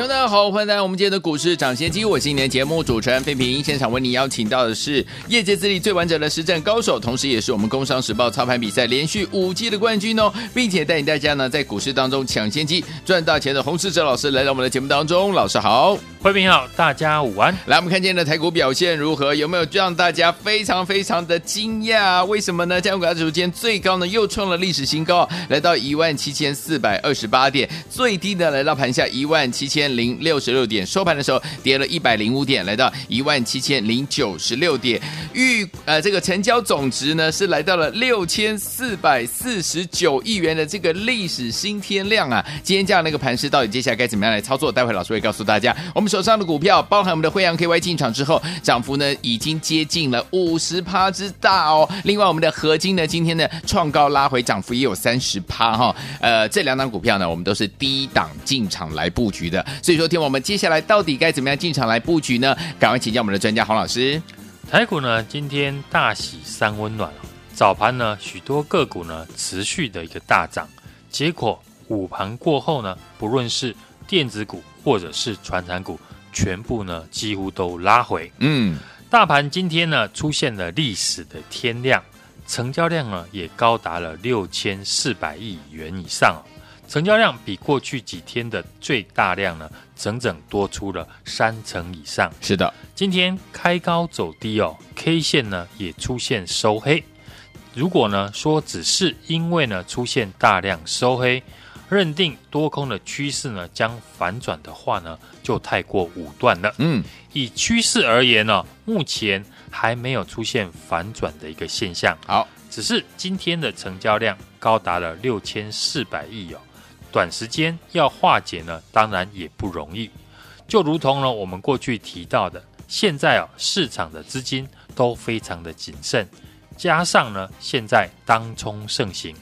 [0.00, 3.62] 大家好，欢迎来到我们今天的股市抢先机，我是今天的节目主持人费平。
[3.62, 15.96] 现场为你邀请到的是业界资历最完整的实战高手，同时也是我们工商时报操盘比赛连续五季的冠军哦，并且带领大家呢在股市当中抢先机赚大钱的洪世哲老师来到我们的节目当中，老师好。
[16.22, 17.54] 慧平好，大家午安。
[17.66, 19.34] 来，我们看今天的台股表现如何？
[19.34, 22.24] 有没有让大家非常非常的惊讶？
[22.26, 22.80] 为什么呢？
[22.80, 35.00] 加股指数今天最高呢又创了历史新高，来到一万七千四百二十八点，最低的来到盘下一万七千零六十六点，收盘的时候跌了一百零五点，来到一万七千零九十六点。
[35.32, 42.44] 预呃这个成交总值呢是来到了六千四百四十九亿元的这个历史新天量啊！
[42.62, 44.70] 今天这样的一个盘势，到底接下来该怎么样来操作？
[44.70, 45.74] 待会老师会告诉大家。
[45.94, 46.10] 我们。
[46.10, 51.88] 手上的股票，包含我们的慧洋 KY 进场之后，涨幅呢已经接近了五十趴之大哦。
[52.02, 55.94] 另外，我们的合金呢，今天呢创高拉回，涨幅也有三十趴哈。
[56.20, 59.64] 呃，这两档股票呢，我们都是低档进场来布局的。
[59.82, 62.56] 所以说，听我们接下来到底该怎么样进场来布局呢？
[62.78, 64.20] 赶快请教我们的专家洪老师。
[64.70, 67.10] 台股呢，今天大喜三温暖，
[67.54, 70.68] 早盘呢许多个股呢持续的一个大涨，
[71.10, 73.74] 结果午盘过后呢，不论是
[74.06, 75.98] 电子股或者是传产股，
[76.32, 78.30] 全部呢几乎都拉回。
[78.38, 82.00] 嗯，大盘今天呢出现了历史的天量，
[82.46, 86.40] 成交量呢也高达了六千四百亿元以上，
[86.90, 92.32] 成交量比过去几天的最大量呢整整多出了三成以上。
[92.40, 97.04] 是的，今天开高走低哦，K 线呢也出现收黑。
[97.74, 101.40] 如果呢说只是因为呢出现大量收黑。
[101.88, 106.72] 认定多空的趋势呢将反转的话呢，就太过武断了。
[106.78, 112.16] 嗯，以趋势而言呢，目前还没有出现反转的一个现象。
[112.24, 116.60] 好，只是今天的成交量高达了六千四百亿哦，
[117.12, 120.10] 短时间要化解呢，当然也不容易。
[120.68, 126.28] 就如同呢我们过去提到的，现在哦市场的资金都非常的谨慎，
[126.76, 129.34] 加上呢现在当冲盛行。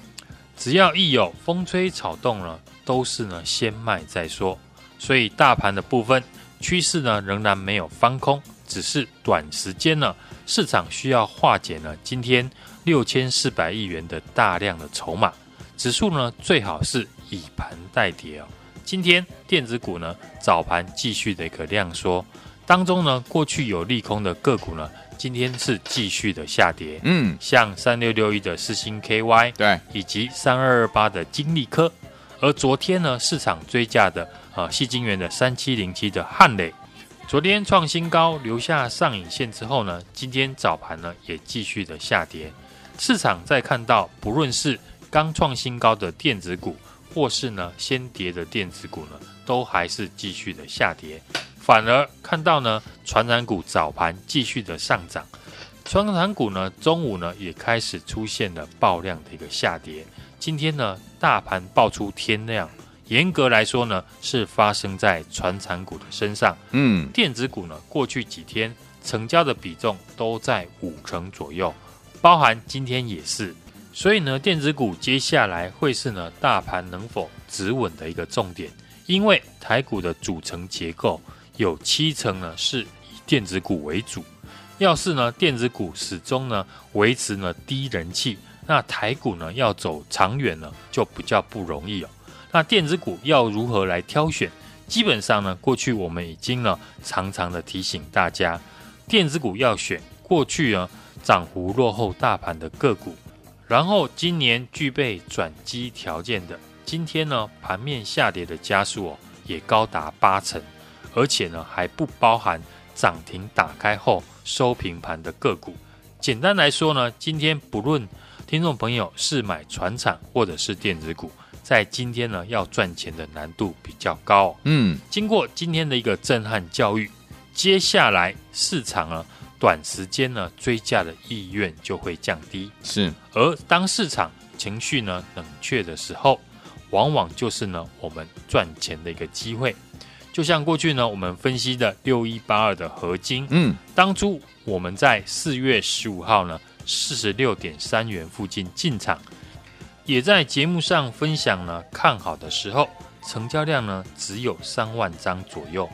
[0.57, 4.59] 只要一有风吹草动呢，都是呢先卖再说。
[4.99, 6.23] 所以大盘的部分
[6.61, 12.51] 趋势呢仍然没有翻空，只是短时间呢市场需要化解呢今天
[12.85, 15.33] 六千四百亿元的大量的筹码，
[15.77, 18.47] 指数呢最好是以盘代跌哦。
[18.85, 22.25] 今天电子股呢早盘继续的一个量缩，
[22.67, 24.91] 当中呢过去有利空的个股呢。
[25.19, 31.93] 今天是继续的下跌，嗯，像三六六一的四星 KY，对，以及三二二八的金利科，
[32.39, 34.23] 而昨天呢，市场追价的
[34.55, 36.73] 啊，矽晶元的三七零七的汉磊，
[37.27, 42.53] 昨天创新高，留下上影线之后呢，今天早盘呢也继续的下跌。
[42.97, 44.79] 市场在看到不论是
[45.11, 46.77] 刚创新高的电子股，
[47.15, 51.21] 或是呢先跌的电子股呢，都还是继续的下跌。
[51.59, 55.27] 反而看到呢，传产股早盘继续的上涨，
[55.85, 60.07] 传产股呢中午呢也开始出现了爆量的一个下跌。
[60.39, 62.71] 今天呢大盘爆出天量，
[63.09, 66.57] 严格来说呢是发生在传产股的身上。
[66.71, 71.75] 嗯，电子股呢过去几天成交的比重都在五成左右，
[72.21, 73.55] 包含今天也是。
[73.99, 78.71] 所以呢电子股接下来会是呢大盘能否止稳的一个重点，
[79.07, 81.21] 因为台股的组成结构。
[81.57, 82.87] 有七成呢是以
[83.27, 84.25] 电子股为主，
[84.79, 88.39] 要是呢电子股始终呢维持呢低人气，
[88.69, 92.09] 那台股呢要走长远呢就比较不容易哦。
[92.53, 94.49] 那电子股要如何来挑选？
[94.87, 98.61] 基本上呢过去我们已经呢常常的提醒大家，
[99.09, 100.89] 电子股要选过去呢
[101.25, 103.17] 涨幅落后大盘的个股，
[103.69, 110.61] 然后今年具备转机条件的，今天呢盘面下跌的加速哦也高达八成。
[111.15, 112.61] 而且呢，还不包含
[112.95, 115.75] 涨停打开后收平盘的个股。
[116.21, 118.07] 简单来说呢，今天不论
[118.47, 121.31] 听众朋友是买船产或者是电子股，
[121.63, 124.55] 在今天呢要赚钱的难度比较高。
[124.65, 127.11] 嗯，经过今天的一个震撼教育，
[127.53, 129.27] 接下来市场呢
[129.59, 132.71] 短时间呢追价的意愿就会降低。
[132.83, 136.41] 是，而当市场情绪呢冷却的时候，
[136.91, 139.75] 往往就是呢我们赚钱的一个机会。
[140.33, 149.21] 就像过去呢，我们分析的六一八二的合金，嗯，当初我们在四月十五号呢四十六点三元附近进场，
[150.05, 152.89] 也在节目上分享呢看好的时候，
[153.27, 155.91] 成交量呢只有三万张左右，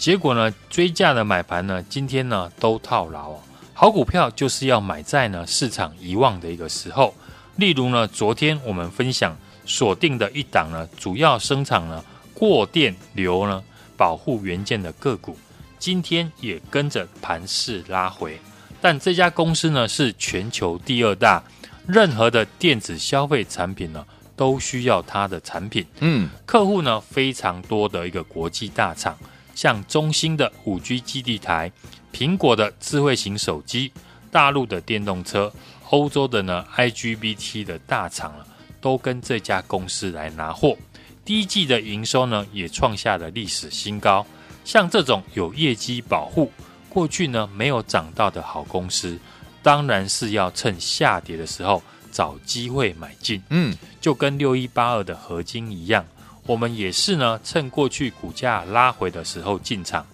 [0.00, 3.38] 结果呢追价的买盘呢今天呢都套牢。
[3.74, 7.14] 好股票就是要买在呢市场遗忘的一个时候，
[7.56, 9.36] 例如呢昨天我们分享
[9.66, 12.02] 锁定的一档呢主要生产呢
[12.32, 13.62] 过电流呢
[13.94, 15.36] 保护元件的个股。
[15.78, 18.40] 今天也跟着盘势拉回，
[18.80, 21.42] 但这家公司呢是全球第二大，
[21.86, 24.02] 任何的电子消费产品呢
[24.34, 25.86] 都需要它的产品。
[26.00, 29.16] 嗯，客户呢非常多的一个国际大厂，
[29.54, 31.70] 像中兴的五 G 基地台、
[32.12, 33.92] 苹果的智慧型手机、
[34.30, 35.52] 大陆的电动车、
[35.90, 38.46] 欧洲的呢 IGBT 的大厂了，
[38.80, 40.76] 都跟这家公司来拿货。
[41.24, 44.26] 第一季的营收呢也创下了历史新高。
[44.64, 46.50] 像这种有业绩保护、
[46.88, 49.18] 过去呢没有涨到的好公司，
[49.62, 51.82] 当然是要趁下跌的时候
[52.12, 53.42] 找机会买进。
[53.50, 56.04] 嗯，就跟六一八二的合金一样，
[56.50, 60.04] 我们也是呢趁过去股价拉回的时候进场。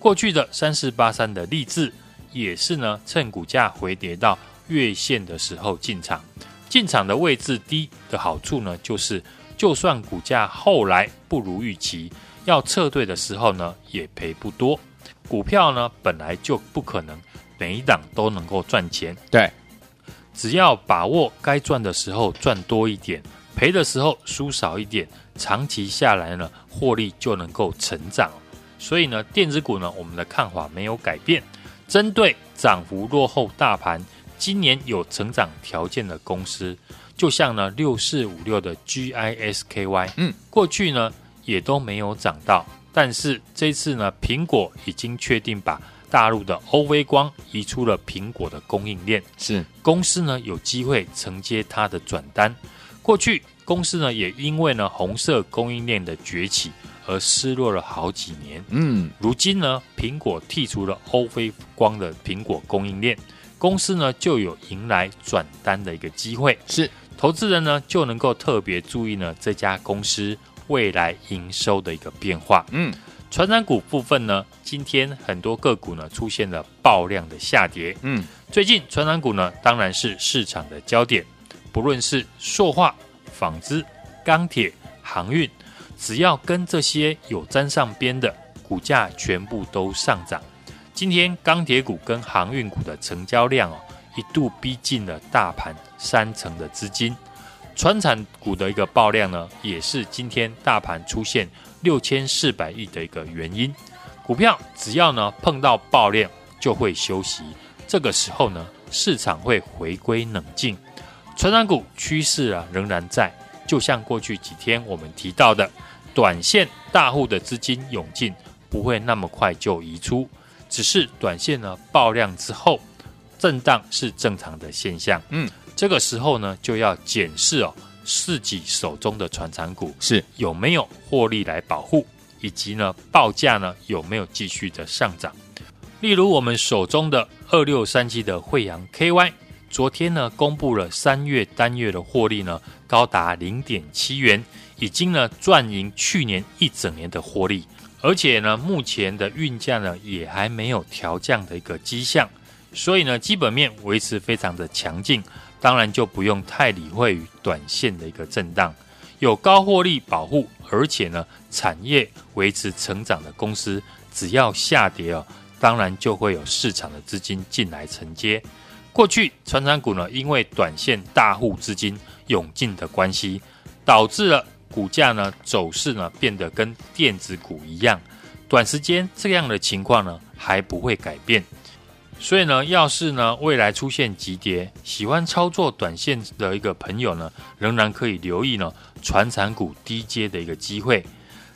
[0.00, 1.92] 过去的三四八三的力智
[2.32, 4.36] 也是呢趁股价回跌到
[4.66, 6.20] 月线的时候进场。
[6.68, 9.22] 进场的位置低的好处呢，就是
[9.56, 12.10] 就算股价后来不如预期。
[12.44, 14.76] 要撤退的时候呢，也赔不多。
[15.28, 17.16] 股票呢，本来就不可能
[17.56, 19.16] 每一档都能够赚钱。
[19.30, 19.48] 对，
[20.34, 23.22] 只要把握该赚的时候赚多一点，
[23.56, 28.30] 赔的时候输少一点，长期下来呢，获利就能够成长。
[28.78, 31.42] 所以呢，电子股呢，我们的看法没有改变。
[31.86, 34.04] 针对涨幅落后大盘，
[34.38, 36.76] 今年有成长条件的公司，
[37.16, 41.12] 就像呢六四五六的 GISKY，嗯，过去呢。
[41.46, 45.78] 也都没有涨到，但是这次呢，苹果已经确定把
[46.08, 52.56] 大陆的欧微光移出了苹果的供应链，是公司呢有机会承接它的转单。
[53.04, 56.72] 过去公司呢也因为呢红色供应链的崛起
[57.06, 63.16] 而失落了好几年，嗯，如今呢苹果剔除了欧菲光的苹果供应链，
[63.58, 66.90] 公司呢就有迎来转单的一个机会，是。
[67.16, 70.36] 投资人呢就能够特别注意呢这家公司。
[70.68, 72.90] 未来营收的一个变化，嗯，
[73.30, 81.22] 传染股部分呢，今天很多个股呢出现了爆量的下跌，嗯，最近传染股呢当然是市场的焦点，
[81.74, 82.94] 不论是塑化、
[83.32, 83.84] 纺织、
[84.24, 84.72] 钢铁、
[85.02, 85.50] 航运，
[85.98, 88.32] 只要跟这些有沾上边的，
[88.62, 90.40] 股价全部都上涨。
[90.92, 93.76] 今天钢铁股跟航运股的成交量哦，
[94.14, 97.12] 一度逼近了大盘三成的资金。
[97.74, 101.50] 传产股的一个爆量呢，也是今天大盘出现
[101.80, 103.74] 六千四百亿的一个原因。
[104.22, 106.30] 股票只要呢碰到爆量
[106.60, 107.42] 就会休息，
[107.88, 110.78] 这个时候呢市场会回归冷静。
[111.36, 113.32] 传产股趋势啊仍然在，
[113.66, 115.70] 就像过去几天我们提到的，
[116.14, 118.32] 短线大户的资金涌进
[118.70, 120.28] 不会那么快就移出，
[120.68, 122.80] 只是短线呢爆量之后
[123.38, 125.20] 震荡是正常的现象。
[125.30, 125.50] 嗯。
[125.76, 132.06] 这个时候呢，就要检视哦，自己手中的传产股是有没有获利来保护，
[132.40, 135.34] 以及呢报价呢有没有继续的上涨。
[136.00, 139.32] 例如我们手中的二六三七的惠阳 KY，
[139.74, 144.40] 昨天呢公布了三月单月的获利呢高达零点七元，
[144.76, 147.66] 已经呢赚赢去年一整年的获利，
[148.00, 152.30] 而且呢目前的运价呢也还没有调降的一个迹象，
[152.72, 155.20] 所以呢基本面维持非常的强劲。
[155.60, 158.72] 当然就不用太理会于短线的一个震荡，
[159.18, 165.26] 有高获利保护，而且呢产业维持成长的公司，只要下跌哦，
[165.58, 168.40] 当然就会有市场的资金进来承接。
[168.94, 171.98] 过去传产股呢，因为短线大户资金
[172.28, 173.42] 涌进的关系，
[173.84, 178.00] 导致了股价呢走势呢变得跟电子股一样，
[178.48, 181.44] 短时间这样的情况呢还不会改变。
[182.20, 188.72] 所以呢，要是呢未来出现急跌，喜欢操作短线的一个朋友呢，仍然可以留意呢
[189.02, 191.04] 传产股低阶的一个机会。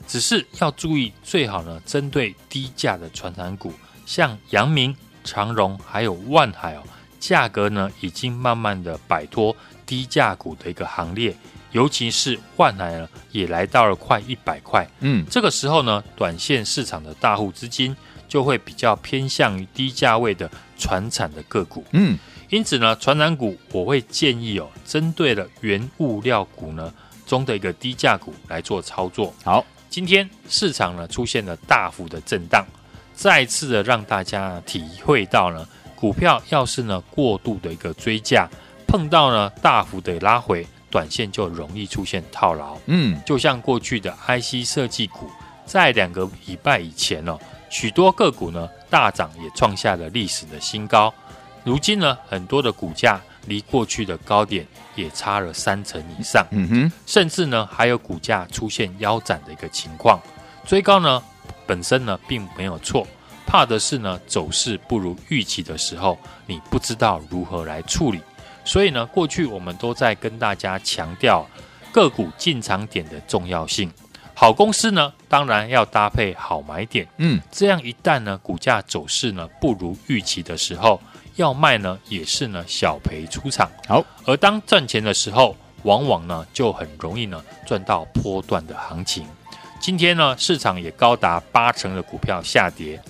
[0.08, 3.72] 只是要注意，最好呢针对低价的传产股，
[4.04, 6.82] 像阳明、长荣还有万海哦，
[7.20, 11.36] 价格呢已经慢慢的摆脱低价股的一个行列，
[11.72, 14.88] 尤其是万海呢也来到了快一百块。
[15.00, 17.96] 嗯，这个时候呢，短线市场的大户资金。
[18.28, 22.18] 就会比较偏向于低价位的船产的个股，嗯，
[22.50, 26.92] 因此呢，船产股我会建议哦，针对了原物料股呢
[27.26, 29.32] 中的一个低价股来做操作。
[29.42, 32.66] 好，今天市场呢出现了大幅的震荡，
[33.14, 35.66] 再次的让大家体会到呢
[35.98, 38.48] 股票要是呢过度的一个追价，
[38.86, 42.78] 碰到呢大幅的拉回，短线就容易出现套牢。
[42.86, 45.28] 嗯，就像过去的 IC 设计股，
[45.66, 47.36] 在两个礼拜以前哦，
[47.68, 51.12] 许多个股呢大涨，也创下了历史的新高。
[51.64, 54.64] 如今呢，很多的股价离过去的高点
[54.94, 56.46] 也差了三成以上。
[56.52, 60.20] 嗯哼，甚至呢还有股价出现腰斩的一个情况。
[60.64, 61.20] 追高呢
[61.66, 63.06] 本身呢并没有错，
[63.48, 68.20] 怕的是呢走势不如预期的时候，你不知道如何来处理。
[68.62, 71.48] 所以呢，过去我们都在跟大家强调
[71.90, 73.90] 个股进场点的重要性。
[74.34, 77.08] 好公司呢，当然要搭配好买点。
[77.16, 81.00] 嗯，这样一旦呢股价走势呢不如预期的时候，
[81.36, 83.70] 要卖呢也是呢小赔出场。
[83.88, 89.26] 好，而当赚钱的时候，往往呢就很容易呢赚到波段的行情。
[89.80, 93.00] 今天呢市场也高达八成的股票下跌，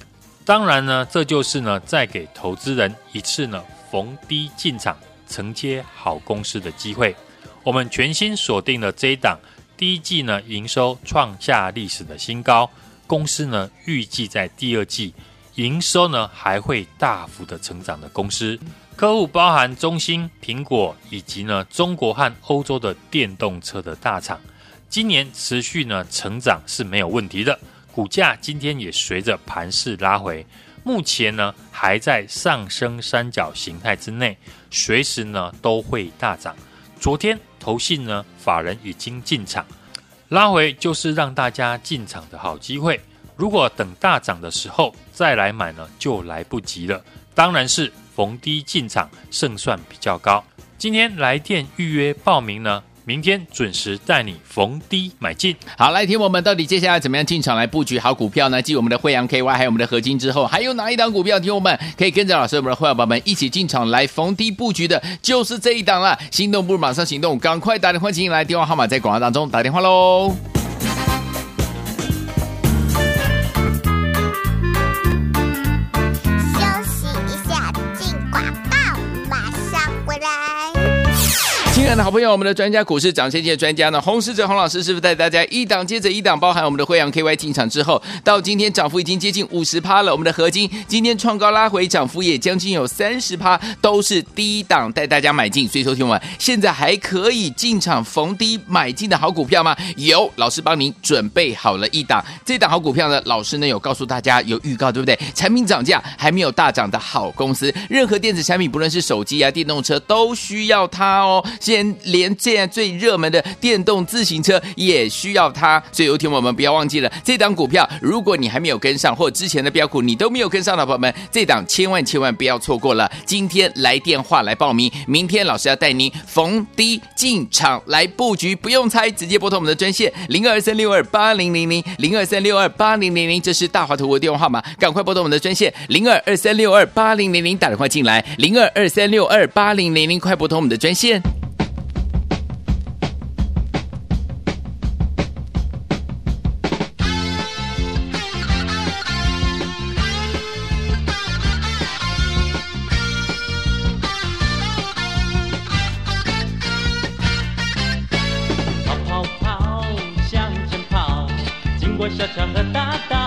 [0.48, 4.96] 当然呢这就是呢再给投资人一次呢逢低进场。
[5.28, 7.14] 承接好公司的机会，
[7.62, 9.38] 我们全新锁定了这一档，
[9.76, 12.70] 第一季呢营收创下历史的新高，
[13.06, 15.12] 公司呢预计在第二季
[15.56, 18.58] 营收呢还会大幅的成长的公司，
[18.96, 24.40] 客户包含中兴、苹果以及呢中国和欧洲的电动车的大厂，
[24.88, 27.60] 今年持续呢成长是没有问题的，
[27.98, 30.46] 股价今天也随着盘势拉回。
[30.84, 34.38] 目前呢还在上升三角形态之内，
[34.70, 36.54] 随时呢都会大涨。
[37.00, 39.66] 昨天投信呢法人已经进场，
[40.28, 43.00] 拉回就是让大家进场的好机会。
[43.34, 47.04] 如果等大涨的时候再来买呢，就来不及了。
[47.34, 50.44] 当然是逢低进场胜算比较高。
[50.78, 52.80] 今天来电预约报名呢。
[53.08, 55.56] 明天准时带你逢低买进。
[55.78, 58.60] 好，来听我们到底接下来怎么样进场来布局好股票呢？
[58.60, 61.40] 继我们的惠阳 KY 还有我们的合金之后，还有哪一档股票？
[61.40, 66.18] 听我们可以跟着老师我们的会员宝宝们一起进场来逢低布局的，就是这一档了。
[66.30, 70.57] 心动不如马上行动，赶快打电话进来，电话号码在广告当中，打电话喽。
[82.04, 90.12] 好朋友，我们的专家股市涨先机的专家呢，洪士哲洪老师是不是带大家一档接着一档，包含我们的惠阳 KY 进场之后，到今天涨幅已经接近五十趴了。
[90.12, 95.68] 我们的合金今天创高拉回，涨幅也将近有三十趴，都是低档带大家买进。
[95.68, 99.76] 所以，收听我现在还可以进场逢低买进的好股票吗？
[99.96, 102.24] 有，老师帮您准备好了一档。
[102.44, 105.18] 这档好股票呢，老师呢有告诉大家有预告，对不对？
[105.34, 111.44] 产品涨价还没有大涨的好公司，任何电子产品，不论是手机啊、电动车，都需要它哦。
[111.60, 117.88] 现连现在最热门的电动自行车也需要它，所以有听我们不要忘记了这档股票。
[118.00, 123.10] 如果你还没有跟上，或之前的标股你都没有跟上的朋友们，这档千万千万不要错过了。
[123.24, 141.20] 今天来电话来报名，明天老师要带您逢低进场来布局，不用猜，直接拨通我们的专线零二三六二八零零零零二三六二八零零零，这是大华投顾的电话号码，赶快拨通我们的专线零二二三六二八零零零，打电话进来零二二三六二八零零零，快拨通我们的专线。
[162.10, 163.17] 小桥和大大，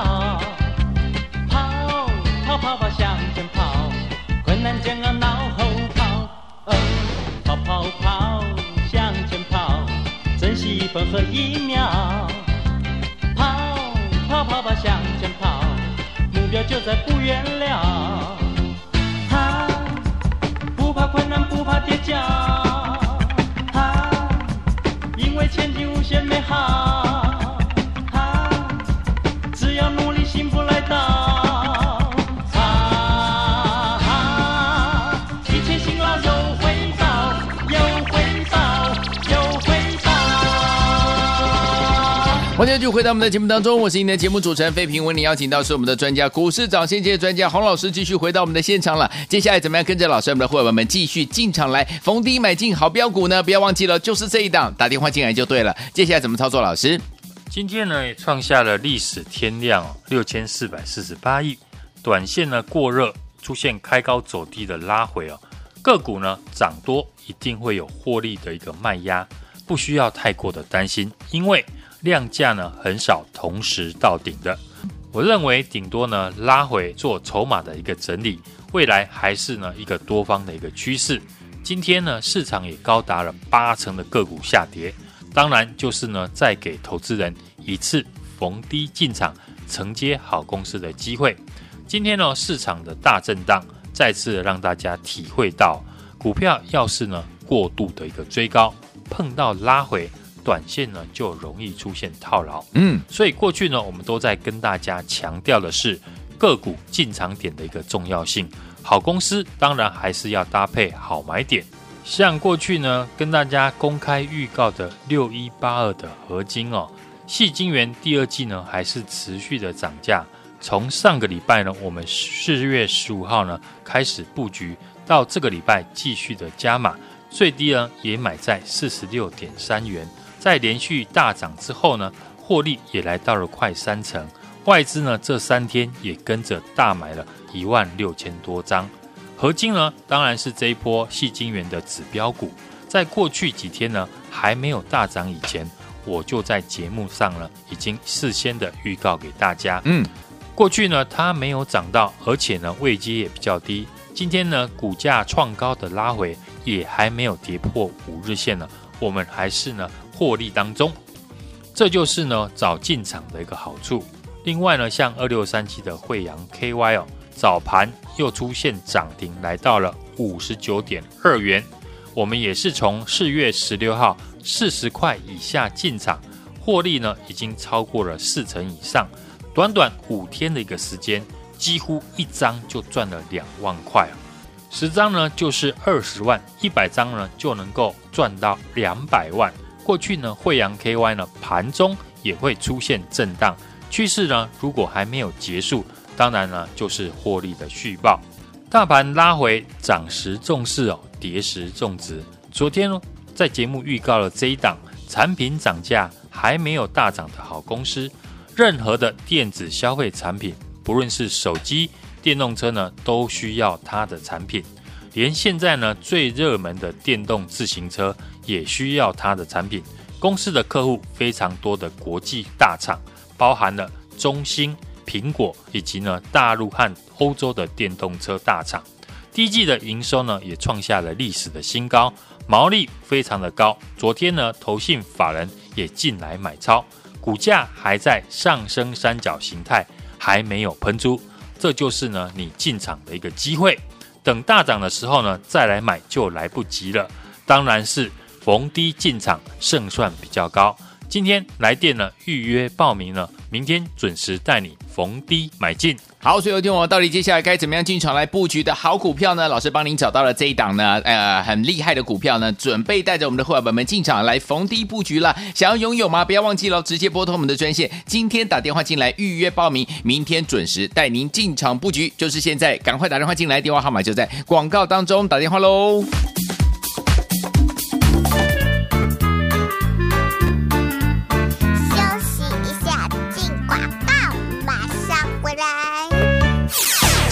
[42.91, 49.09] 回到我们的节目当中，我是您的节目主持人费平，为您邀请到是我们的专家股市涨先机的专家洪老师，继续回到我们的现场了。
[49.29, 53.41] 接下来怎么样跟着老师我们的伙伴们继续进场来逢低买进好标股呢？
[53.41, 55.73] 不要忘记了，就是这一档，打电话进来就对了。
[55.93, 56.61] 接下来怎么操作？
[56.61, 56.99] 老师，
[57.49, 61.57] 今天呢创下了历史天量，六千四百四十八亿，
[62.03, 65.39] 短线呢过热，出现开高走低的拉回哦，
[65.81, 69.25] 个股呢涨多一定会有获利的一个卖压，
[69.65, 71.63] 不需要太过的担心，因为。
[72.01, 74.57] 量价呢很少同时到顶的，
[75.11, 78.39] 我认为顶多呢拉回做筹码的一个整理，
[78.73, 81.21] 未来还是呢一个多方的一个趋势。
[81.63, 84.93] 今天呢市场也高达了八成的个股下跌，
[85.33, 88.03] 当然就是呢再给投资人一次
[88.39, 89.33] 逢低进场
[89.67, 91.37] 承接好公司的机会。
[91.87, 95.83] 今天呢市场的大震荡，再次让大家体会到，
[96.17, 98.73] 股票要是呢过度的一个追高，
[99.07, 100.09] 碰到拉回，
[100.43, 102.63] 短线呢就容易出现套牢。
[102.73, 105.99] 嗯，所以过去呢我们都在跟大家强调的是。
[106.41, 108.49] 个股进场点的一个重要性，
[108.81, 111.63] 好公司当然还是要搭配好买点。
[112.03, 116.89] 像过去呢，跟大家公开预告的六一八二的合金哦，
[117.27, 120.25] 细晶圆第二季呢还是持续的涨价。
[120.59, 126.95] 从上个礼拜呢，我们四月十五号呢开始布局，到这个礼拜继续的加码，
[127.29, 130.09] 最低呢也买在四十六点三元，
[130.41, 134.27] 在连续大涨之后呢，获利也来到了快三成。
[134.65, 138.89] 外资呢，这三天也跟着大买了一万六千多张。
[139.37, 142.51] 合金呢，当然是这一波细晶元的指标股。
[142.87, 145.69] 在过去几天呢，还没有大涨以前，
[146.05, 149.79] 我就在节目上呢，已经事先的预告给大家。
[149.85, 150.03] 嗯，
[150.55, 153.87] 过去呢，它没有涨到，而且呢，位阶也比较低。
[154.13, 158.67] 今天呢，股价创高的拉回，也还没有跌破五日线呢，
[158.99, 159.89] 我们还是呢
[160.21, 160.93] 获利当中。
[161.73, 164.03] 这就是呢早进场的一个好处。
[164.43, 171.63] 另外呢，像二六三七的惠阳 KY 哦，早盘又出现涨停，来到了五十九点二元。
[172.13, 176.21] 我们也是从四月十六号四十块以下进场，
[176.59, 179.07] 获利呢已经超过了四成以上。
[179.55, 181.25] 短短五天的一个时间，
[181.57, 184.13] 几乎一张就赚了两万块啊！
[184.69, 189.51] 十张呢就是二十万，一百张呢就能够赚到两百万。
[189.83, 193.55] 过去呢，惠阳 KY 呢盘中也会出现震荡。
[193.89, 195.85] 趋势呢，如果还没有结束，
[196.15, 198.19] 当然呢就是获利的续报。
[198.69, 202.23] 大盘拉回，涨时重视哦，跌时重值。
[202.51, 203.01] 昨天呢，
[203.35, 204.77] 在节目预告了这一档
[205.09, 208.09] 产品涨价还没有大涨的好公司。
[208.55, 211.89] 任何的电子消费产品，不论是手机、
[212.21, 214.63] 电动车呢，都需要它的产品。
[215.13, 218.15] 连现在呢最热门的电动自行车
[218.51, 219.81] 也需要它的产品。
[220.19, 222.99] 公司的客户非常多的国际大厂。
[223.37, 228.83] 包含了中兴、苹果以及呢大陆和欧洲的电动车大厂，
[229.33, 232.13] 第一季的营收呢也创下了历史的新高，
[232.45, 233.75] 毛利非常的高。
[233.97, 236.85] 昨天呢，投信法人也进来买超，
[237.19, 239.83] 股价还在上升三角形态，
[240.19, 241.19] 还没有喷出，
[241.57, 243.75] 这就是呢你进场的一个机会。
[244.21, 247.09] 等大涨的时候呢再来买就来不及了，
[247.47, 250.75] 当然是逢低进场胜算比较高。
[251.07, 255.97] 今天来电了，预约报名了，明天准时带你逢低买进。
[256.19, 259.49] 好，所以有听我到底接下来该怎么样进场来布局的好股票呢？
[259.49, 265.35] 老师帮您找到了这一档呢，呃，很厉害的股票呢，准备带着我们的伙伴们进场来逢低布局了。
[265.53, 266.23] 想要拥有吗？
[266.23, 276.01] 不要忘记了，直接拨通我们的专线，今天打电话进来预约报名，明天准时带您进场布局，就是现在，赶快打电话进来，电话号码就在广告当中，打电话喽。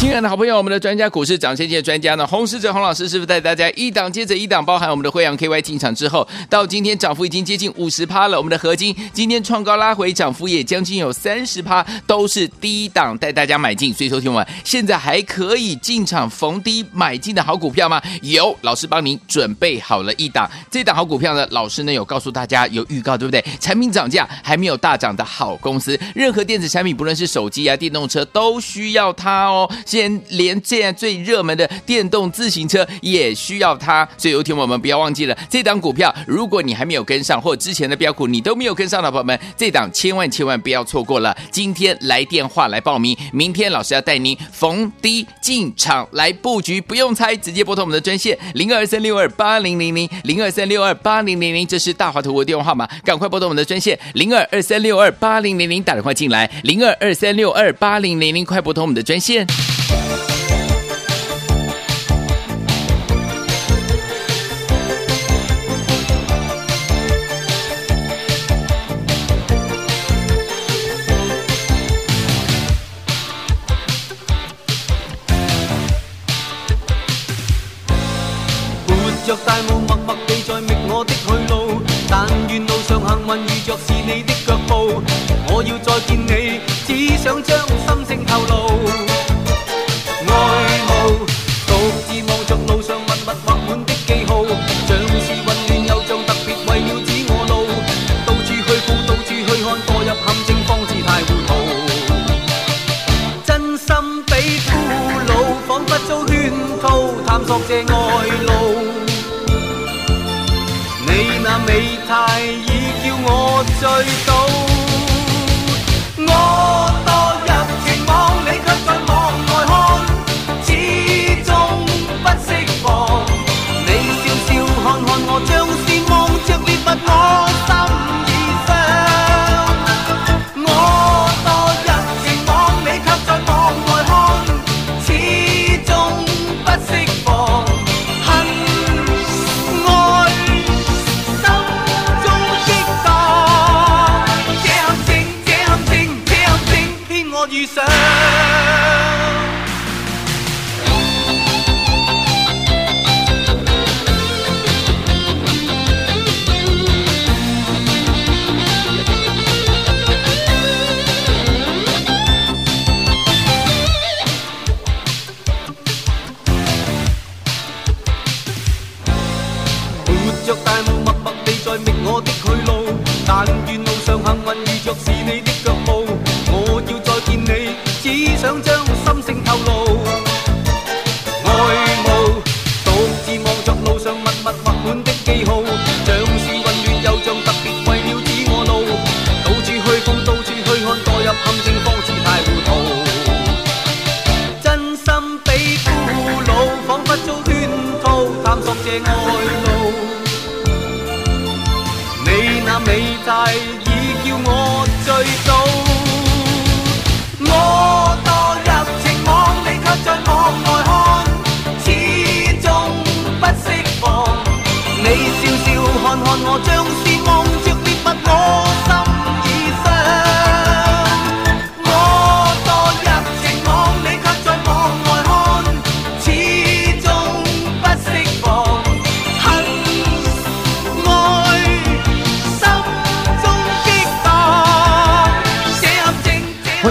[0.10, 8.36] 亲爱的好朋友，我们的专家股市涨先机的专家呢，洪士哲洪老师是不是带大家一档接着一档，包含我们的惠阳 KY 进场之后，到今天涨幅已经接近五十趴了。
[8.36, 13.94] 我们的合金今天创高拉回，涨幅也将近有三十趴，都是低档带大家买进。
[13.94, 18.02] 所以说，听我现在还可以进场逢低买进的好股票吗？
[18.24, 23.46] 有，老师帮您准备好了一档，这档好股票呢，老师呢有告诉大家有预告，对不对？
[23.60, 29.70] 产品涨价还没有大涨的好公司，任何电子产品，不论是手机啊、电动车，都需要它哦。
[30.00, 36.14] 连连这样最热门的电动自行车也需要它，所以有听我们不要忘记了这档股票。
[36.26, 41.36] 如果你还没有跟上，或之前的标股你都没有跟上的朋友们，这档千万千万不要错过了。
[41.52, 59.46] 今天来电话来报名，明天老师要带您逢低进场来布局，不用猜，直接拨通我们的专线零二三六二八零零零零二三六二八零零零，这是大华图的电话号码，赶快拨通我们的专线零二二三六二八零零零，打电话进来零二二三六二八零零零，快拨通我们的专线。
[79.30, 81.84] 着大雾，默默地在觅我的去路。
[82.10, 85.04] 但愿路上幸运遇着是你的脚步。
[85.54, 89.19] 我要再见你，只想将心声透露。
[94.48, 97.52] 像是混乱又像特别为了指我路，
[98.26, 98.50] 到处去
[98.86, 99.50] 顾，到处去看，
[99.88, 101.52] 堕入陷阱方知太糊涂。
[103.46, 103.88] 真心
[104.26, 104.68] 比俘
[105.28, 105.32] 虏，
[105.68, 106.32] 仿佛遭圈
[106.82, 106.86] 套，
[107.26, 107.86] 探索这爱
[108.48, 108.50] 路。
[111.06, 111.10] 你
[111.44, 111.70] 那美
[112.08, 112.10] 态
[112.42, 112.70] 已
[113.04, 113.28] 叫我
[113.80, 113.84] 醉
[114.26, 114.32] 倒，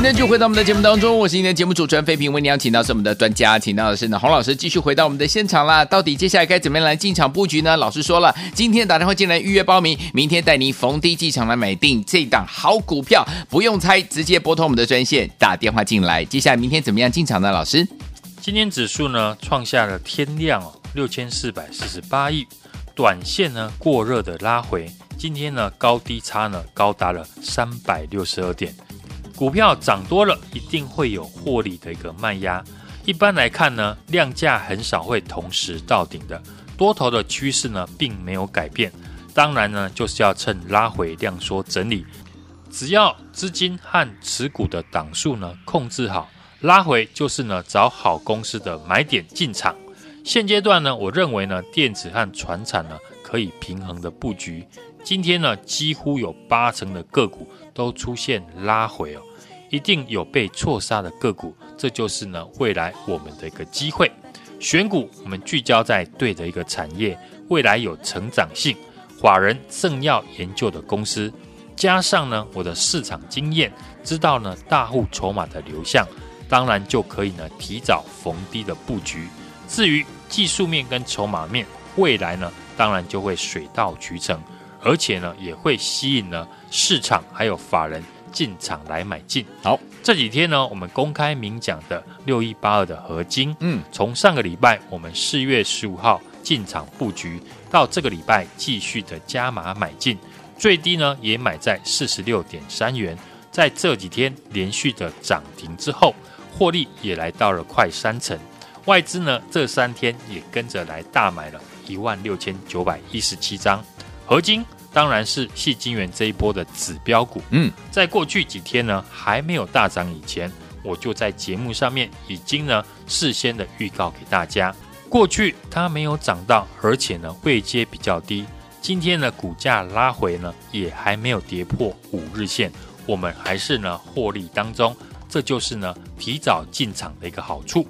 [0.00, 5.84] 欢迎继续回到我们的节目当中，我是今天的节目主持人费平，为您邀请到是我们的专家，请到的是呢洪老师，继续回到我们的现场啦。
[5.84, 7.76] 到底接下来该怎么样来进场布局呢？
[7.76, 16.24] 老师说了，今天打电话进来预约报名，明天带您逢低进场来买定这档好股票，不用猜，直接拨通我们的专线打电话进来。
[16.24, 17.50] 接下来明天怎么样进场呢？
[17.50, 17.84] 老师，
[18.40, 22.46] 今天指数呢创下了天量哦六千四百四十八亿，
[22.94, 28.72] 短线呢过热的拉回，今天呢高低差呢高达了三百六十二点。
[29.38, 32.62] 股票涨多了，一定会有获利的一个卖压。
[33.06, 36.42] 一般来看呢，量价很少会同时到顶的，
[36.76, 38.92] 多头的趋势呢并没有改变。
[39.32, 42.04] 当然呢，就是要趁拉回量缩整理，
[42.68, 46.28] 只要资金和持股的档数呢控制好，
[46.62, 49.72] 拉回就是呢找好公司的买点进场。
[50.24, 54.66] 现阶段呢，我认为呢电子和船产呢可以平衡的布局。
[55.04, 59.22] 今天呢几乎有八成的个股都出现拉回哦。
[59.70, 64.10] 一定有被错杀的个股，这就是呢未来我们的一个机会。
[64.60, 68.76] 选股我们聚焦在对的一个产业，未来有成长性，
[69.20, 71.32] 法人正要研究的公司，
[71.76, 76.06] 加上呢我的市场经验，知道呢大户筹码的流向，
[76.48, 79.28] 当然就可以呢提早逢低的布局。
[79.68, 81.64] 至于技术面跟筹码面，
[81.96, 84.42] 未来呢当然就会水到渠成，
[84.82, 88.02] 而且呢也会吸引呢市场还有法人。
[88.32, 89.44] 进场来买进。
[89.62, 100.16] 好，这几天呢，我们公开明讲的六一八二的合金，嗯，从上个礼拜我们四月十五号进场布局，到这个礼拜继续的加码买进，
[100.58, 103.16] 最低呢也买在四十六点三元。
[103.50, 106.14] 在这几天连续的涨停之后，
[106.52, 108.38] 获利也来到了快三成。
[108.84, 113.84] 外资呢这三天也跟着来大买了一万六千九百一十七张
[114.24, 114.64] 合金。
[114.98, 117.40] 当然是矽晶圆这一波的指标股。
[117.50, 120.50] 嗯，在过去几天呢还没有大涨以前，
[120.82, 124.74] 我就在节目上面已经呢事先的预告给大家。
[125.08, 128.44] 过去它没有涨到，而且呢位阶比较低。
[128.82, 132.72] 今天呢股价拉回呢也还没有跌破五日线，
[133.06, 134.96] 我们还是呢获利当中。
[135.28, 137.86] 这就是呢提早进场的一个好处。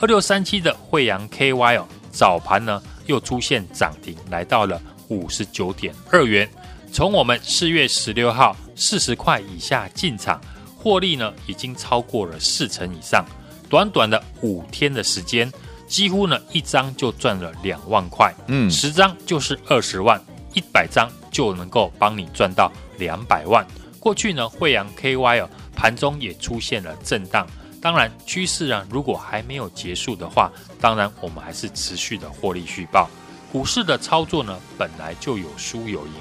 [0.00, 4.80] 二六三七的惠阳 KY 哦，早盘呢又出现涨停，来到了。
[5.08, 6.48] 五十九点二元，
[6.92, 10.40] 从我们四月十六号四十块以下进场，
[10.76, 13.24] 获利呢已经超过了四成以上。
[13.68, 15.52] 短短的五天的时间，
[15.88, 20.20] 几乎呢一张就赚了两万块，嗯十张就是二十万，
[20.54, 23.66] 一百张就能够帮你赚到两百万。
[23.98, 27.44] 过去呢，惠阳 KY 哦，盘中也出现了震荡。
[27.82, 33.10] 当然，趋势啊，如果还没有结束的话，当然我们还是持续的获利续报。
[33.52, 36.12] 股市的操作呢，本来就有输有赢，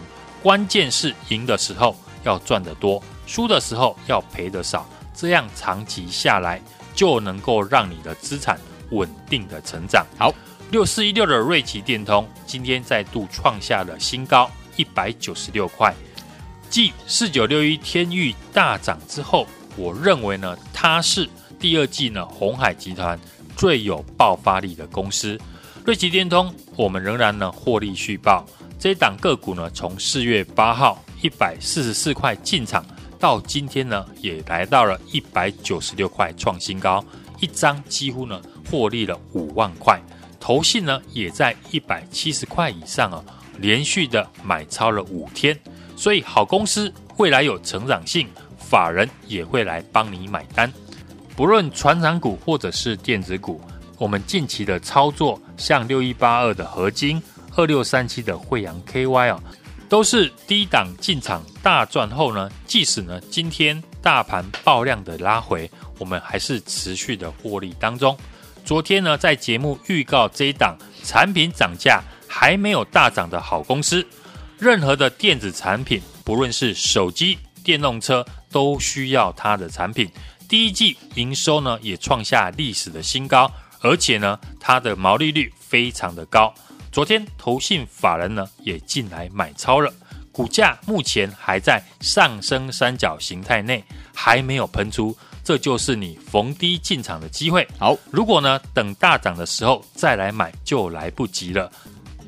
[0.42, 6.62] 关键是赢的时候要赚得多，输的时候要赔得少，这样长期下来
[6.94, 8.60] 就能够让你的资产
[8.92, 10.06] 稳定的成长。
[10.18, 10.34] 好，
[10.72, 15.94] 六四一六的瑞奇电通今天再度创下了新高，一百九十六块。
[16.70, 23.20] 继四九六一天钰大涨之后，我认为呢，它是第二季呢鸿海集团
[23.58, 25.40] 最有爆发力的公司。
[25.86, 28.44] 瑞奇电通，我们仍然呢获利续报。
[28.80, 32.84] 这一档个股呢，从四月八号一百四十四块进场，
[33.20, 37.06] 到今天呢也来到了一百九十六块创新高，
[37.40, 40.02] 一张几乎呢获利了五万块。
[40.40, 43.24] 投信呢也在一百七十块以上啊，
[43.60, 45.56] 连续的买超了五天。
[45.96, 50.74] 所以，好公司未来有成长性，法人也会来帮你买单。
[51.36, 53.62] 不论船长股或者是电子股，
[53.98, 57.22] 我们近期的操作，像六一八二的合金、
[57.56, 59.42] 二六三七的惠阳 KY 啊，
[59.88, 68.18] 都是低档进场大赚后呢，即使呢今天大盘爆量的拉回，我们还是持续的获利当中。
[68.66, 74.06] 昨天呢，在节目预告这一档产品涨价还没有大涨的好公司。
[74.58, 80.10] 任何的电子产品，不论是手机、电动车，都需要它的产品。
[80.48, 86.54] 第一季营收呢也创下历史的新高，而且呢它的毛利率非常的高。
[86.92, 89.94] 昨天投信法人呢也进来买超了，
[90.32, 93.84] 股价目前还在上升三角形态内，
[94.14, 97.68] 还没有喷出，这就是你逢低进场的机会。
[97.78, 101.72] 好，如果呢等大涨的时候再来买，就来不及了。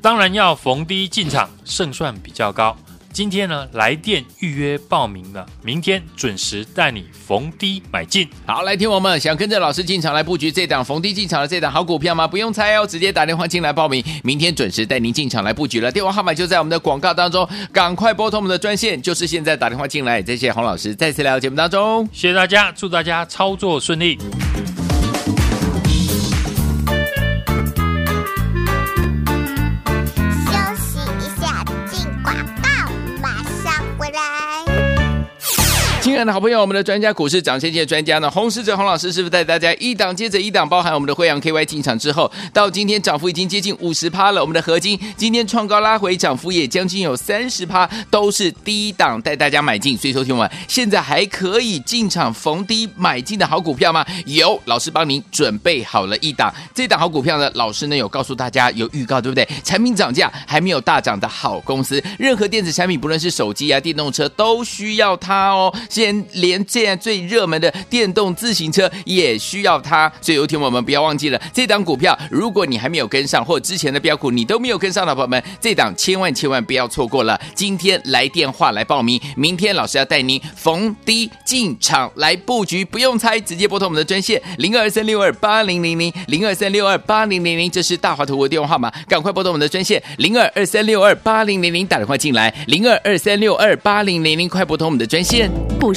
[0.00, 2.76] 当然要逢低进场，胜算比较高。
[3.12, 8.28] 今天呢，来电预约报名了，明天准时带你逢低买进。
[8.46, 12.28] 好，来听我们想跟着老师进场来布局这档逢低进场的这档好股票吗？
[12.28, 15.90] 不用猜哦，直接打电话进来报名，明天准时带您进场来布局了。
[15.90, 20.22] 电话号码就在我们的广告当中，赶快拨通我们的专线，就是现在打电话进来。
[20.22, 24.18] 谢谢洪老师再次来到节目当中，谢谢大家，祝大家操作顺利。
[36.18, 44.40] 爱的好朋友，我们的专家股市涨先机的专家呢，洪士哲洪老师是不是带大家一档接着一档，包含我们的慧洋 KY 进场之后，到今天涨幅已经接近五十趴了。
[44.40, 49.96] 我们的合金今天创高拉回，涨幅也将近有三十趴，都是低档带大家买进。
[49.96, 54.04] 所以，说听完现在还可以进场逢低买进的好股票吗？
[54.26, 56.52] 有，老师帮您准备好了一档。
[56.74, 59.46] 这档好股票呢，老师呢有告诉大家有预告，对不对？
[59.62, 65.72] 产品涨价还没有大涨的好公司，任何电子产品，不论是手机啊、电动车，都需要它哦。
[65.88, 77.40] 谢连现在最热门的电动自行车也需要它，所以有听我们不要忘记了这档股票，如果你还没有跟上，或之前的标股你都没有跟上的朋友们，这档千万千万不要错过了。
[77.54, 95.50] 今天来电话来报名，明天老师要带您逢低进场来布局，不用猜，直接拨通我们的专线零二三六二八零零零零二三六二八零零零，这是大华投顾的电话号码，赶快拨通我们的专线零二二三六二八零零零，打电话进来零二二三六二八零零零，快拨通我们的专线。
[95.78, 95.94] 不